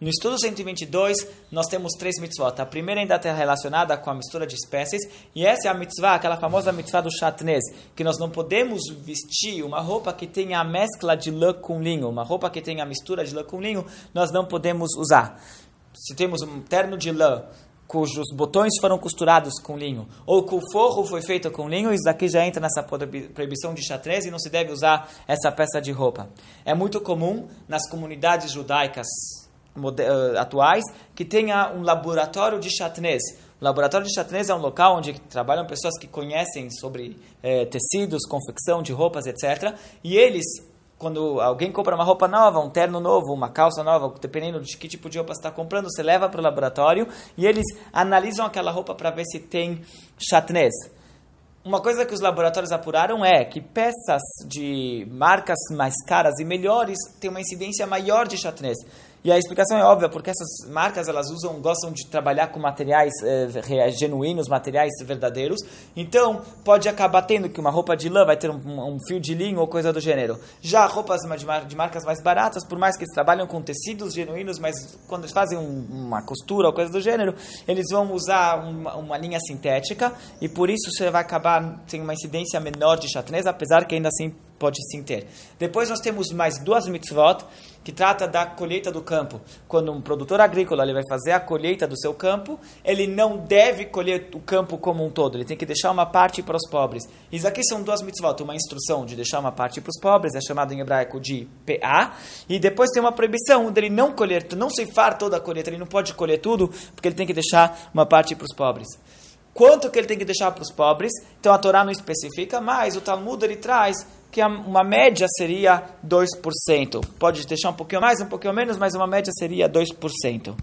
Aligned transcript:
No 0.00 0.08
estudo 0.08 0.38
122, 0.38 1.26
nós 1.50 1.66
temos 1.66 1.92
três 1.98 2.20
mitzvot. 2.20 2.60
A 2.60 2.64
primeira 2.64 3.00
ainda 3.00 3.16
está 3.16 3.32
relacionada 3.32 3.96
com 3.96 4.08
a 4.08 4.14
mistura 4.14 4.46
de 4.46 4.54
espécies, 4.54 5.02
e 5.34 5.44
essa 5.44 5.66
é 5.66 5.70
a 5.72 5.74
mitzvah, 5.74 6.14
aquela 6.14 6.36
famosa 6.36 6.70
mitzvah 6.70 7.00
do 7.00 7.10
chatnez, 7.10 7.64
que 7.96 8.04
nós 8.04 8.16
não 8.16 8.30
podemos 8.30 8.80
vestir 9.00 9.64
uma 9.64 9.80
roupa 9.80 10.12
que 10.12 10.28
tenha 10.28 10.60
a 10.60 10.64
mescla 10.64 11.16
de 11.16 11.32
lã 11.32 11.52
com 11.52 11.82
linho, 11.82 12.08
uma 12.08 12.22
roupa 12.22 12.48
que 12.48 12.62
tenha 12.62 12.84
a 12.84 12.86
mistura 12.86 13.24
de 13.24 13.34
lã 13.34 13.42
com 13.42 13.60
linho, 13.60 13.84
nós 14.14 14.30
não 14.30 14.46
podemos 14.46 14.94
usar. 14.96 15.42
Se 15.92 16.14
temos 16.14 16.42
um 16.42 16.60
terno 16.60 16.96
de 16.96 17.10
lã 17.10 17.42
cujos 17.88 18.26
botões 18.32 18.74
foram 18.80 18.98
costurados 18.98 19.54
com 19.60 19.76
linho, 19.76 20.06
ou 20.24 20.44
que 20.44 20.54
o 20.54 20.60
forro 20.70 21.04
foi 21.06 21.22
feito 21.22 21.50
com 21.50 21.68
linho, 21.68 21.92
isso 21.92 22.04
daqui 22.04 22.28
já 22.28 22.46
entra 22.46 22.60
nessa 22.60 22.84
proibição 22.84 23.74
de 23.74 23.84
xadrez 23.84 24.26
e 24.26 24.30
não 24.30 24.38
se 24.38 24.48
deve 24.48 24.70
usar 24.70 25.10
essa 25.26 25.50
peça 25.50 25.80
de 25.80 25.90
roupa. 25.90 26.28
É 26.64 26.72
muito 26.72 27.00
comum 27.00 27.48
nas 27.66 27.90
comunidades 27.90 28.52
judaicas 28.52 29.08
atuais 30.38 30.84
que 31.14 31.24
tenha 31.24 31.72
um 31.72 31.82
laboratório 31.82 32.58
de 32.58 32.70
chatnez. 32.70 33.22
O 33.60 33.64
laboratório 33.64 34.06
de 34.06 34.14
chatnez 34.14 34.48
é 34.48 34.54
um 34.54 34.58
local 34.58 34.96
onde 34.96 35.18
trabalham 35.20 35.66
pessoas 35.66 35.98
que 35.98 36.06
conhecem 36.06 36.70
sobre 36.70 37.16
é, 37.42 37.64
tecidos, 37.66 38.24
confecção 38.26 38.82
de 38.82 38.92
roupas, 38.92 39.26
etc. 39.26 39.74
E 40.04 40.16
eles, 40.16 40.44
quando 40.96 41.40
alguém 41.40 41.72
compra 41.72 41.94
uma 41.94 42.04
roupa 42.04 42.28
nova, 42.28 42.60
um 42.60 42.70
terno 42.70 43.00
novo, 43.00 43.32
uma 43.32 43.48
calça 43.48 43.82
nova, 43.82 44.14
dependendo 44.20 44.60
de 44.60 44.76
que 44.76 44.86
tipo 44.86 45.10
de 45.10 45.18
roupa 45.18 45.34
você 45.34 45.40
está 45.40 45.50
comprando, 45.50 45.90
você 45.90 46.02
leva 46.02 46.28
para 46.28 46.40
o 46.40 46.42
laboratório 46.42 47.08
e 47.36 47.46
eles 47.46 47.66
analisam 47.92 48.46
aquela 48.46 48.70
roupa 48.70 48.94
para 48.94 49.10
ver 49.10 49.24
se 49.24 49.40
tem 49.40 49.82
chatnez. 50.18 50.72
Uma 51.64 51.82
coisa 51.82 52.06
que 52.06 52.14
os 52.14 52.20
laboratórios 52.20 52.72
apuraram 52.72 53.24
é 53.24 53.44
que 53.44 53.60
peças 53.60 54.22
de 54.46 55.06
marcas 55.10 55.58
mais 55.72 55.94
caras 56.06 56.38
e 56.38 56.44
melhores 56.44 56.96
têm 57.20 57.28
uma 57.28 57.40
incidência 57.40 57.86
maior 57.86 58.28
de 58.28 58.38
chatnez. 58.38 58.78
E 59.28 59.30
a 59.30 59.36
explicação 59.36 59.76
é 59.76 59.84
óbvia, 59.84 60.08
porque 60.08 60.30
essas 60.30 60.66
marcas 60.70 61.06
elas 61.06 61.28
usam, 61.30 61.60
gostam 61.60 61.92
de 61.92 62.06
trabalhar 62.06 62.46
com 62.46 62.58
materiais 62.58 63.12
eh, 63.22 63.90
genuínos, 63.90 64.48
materiais 64.48 64.90
verdadeiros. 65.04 65.60
Então, 65.94 66.40
pode 66.64 66.88
acabar 66.88 67.20
tendo 67.20 67.50
que 67.50 67.60
uma 67.60 67.68
roupa 67.68 67.94
de 67.94 68.08
lã 68.08 68.24
vai 68.24 68.38
ter 68.38 68.48
um, 68.50 68.56
um 68.56 68.96
fio 69.06 69.20
de 69.20 69.34
linho 69.34 69.60
ou 69.60 69.68
coisa 69.68 69.92
do 69.92 70.00
gênero. 70.00 70.40
Já 70.62 70.86
roupas 70.86 71.20
de, 71.20 71.44
mar, 71.44 71.66
de, 71.66 71.76
marcas 71.76 72.06
mais 72.06 72.22
baratas, 72.22 72.66
por 72.66 72.78
mais 72.78 72.96
que 72.96 73.04
eles 73.04 73.12
trabalham 73.12 73.46
com 73.46 73.60
tecidos 73.60 74.14
genuínos, 74.14 74.58
mas 74.58 74.98
quando 75.06 75.24
eles 75.24 75.32
fazem 75.32 75.58
um, 75.58 75.86
uma 75.90 76.22
costura 76.22 76.68
ou 76.68 76.72
coisa 76.72 76.90
do 76.90 76.98
gênero, 76.98 77.34
eles 77.66 77.84
vão 77.90 78.10
usar 78.14 78.66
uma, 78.66 78.96
uma, 78.96 79.18
linha 79.18 79.40
sintética 79.40 80.10
e 80.40 80.48
por 80.48 80.70
isso 80.70 80.90
você 80.90 81.10
vai 81.10 81.20
acabar 81.20 81.84
tendo 81.86 82.04
uma 82.04 82.14
incidência 82.14 82.58
menor 82.60 82.96
de 82.96 83.12
chatnez, 83.12 83.46
apesar 83.46 83.84
que 83.84 83.94
ainda 83.94 84.08
assim 84.08 84.34
pode 84.58 84.78
sim 84.90 85.02
ter. 85.02 85.26
Depois 85.58 85.88
nós 85.88 86.00
temos 86.00 86.32
mais 86.32 86.58
duas 86.58 86.88
mitzvot 86.88 87.44
que 87.88 87.92
trata 87.92 88.28
da 88.28 88.44
colheita 88.44 88.92
do 88.92 89.00
campo. 89.00 89.40
Quando 89.66 89.90
um 89.90 89.98
produtor 89.98 90.42
agrícola 90.42 90.82
ele 90.82 90.92
vai 90.92 91.04
fazer 91.08 91.32
a 91.32 91.40
colheita 91.40 91.86
do 91.86 91.98
seu 91.98 92.12
campo, 92.12 92.60
ele 92.84 93.06
não 93.06 93.38
deve 93.38 93.86
colher 93.86 94.28
o 94.34 94.40
campo 94.40 94.76
como 94.76 95.02
um 95.02 95.08
todo, 95.08 95.38
ele 95.38 95.46
tem 95.46 95.56
que 95.56 95.64
deixar 95.64 95.90
uma 95.90 96.04
parte 96.04 96.42
para 96.42 96.54
os 96.54 96.68
pobres. 96.68 97.04
Isso 97.32 97.48
aqui 97.48 97.64
são 97.64 97.82
duas 97.82 98.02
mitzvot, 98.02 98.42
uma 98.42 98.54
instrução 98.54 99.06
de 99.06 99.16
deixar 99.16 99.38
uma 99.38 99.50
parte 99.50 99.80
para 99.80 99.88
os 99.88 99.98
pobres, 99.98 100.34
é 100.34 100.40
chamado 100.42 100.74
em 100.74 100.80
hebraico 100.80 101.18
de 101.18 101.48
PA, 101.64 102.12
e 102.46 102.58
depois 102.58 102.90
tem 102.90 103.00
uma 103.00 103.10
proibição 103.10 103.72
dele 103.72 103.88
não 103.88 104.12
colher, 104.12 104.46
não 104.54 104.68
ceifar 104.68 105.16
toda 105.16 105.38
a 105.38 105.40
colheita, 105.40 105.70
ele 105.70 105.78
não 105.78 105.86
pode 105.86 106.12
colher 106.12 106.42
tudo, 106.42 106.68
porque 106.94 107.08
ele 107.08 107.14
tem 107.14 107.26
que 107.26 107.32
deixar 107.32 107.88
uma 107.94 108.04
parte 108.04 108.36
para 108.36 108.44
os 108.44 108.54
pobres 108.54 108.86
quanto 109.54 109.90
que 109.90 109.98
ele 109.98 110.06
tem 110.06 110.16
que 110.16 110.24
deixar 110.24 110.52
para 110.52 110.62
os 110.62 110.70
pobres. 110.70 111.10
Então 111.40 111.52
a 111.52 111.58
Torá 111.58 111.82
não 111.82 111.90
especifica, 111.90 112.60
mas 112.60 112.94
o 112.94 113.00
Talmud 113.00 113.44
ele 113.44 113.56
traz 113.56 114.06
que 114.30 114.42
uma 114.42 114.84
média 114.84 115.26
seria 115.36 115.82
2%. 116.06 117.04
Pode 117.18 117.46
deixar 117.46 117.70
um 117.70 117.74
pouquinho 117.74 118.00
mais, 118.00 118.20
um 118.20 118.26
pouquinho 118.26 118.52
menos, 118.52 118.76
mas 118.76 118.94
uma 118.94 119.06
média 119.06 119.32
seria 119.36 119.68
2%. 119.68 120.54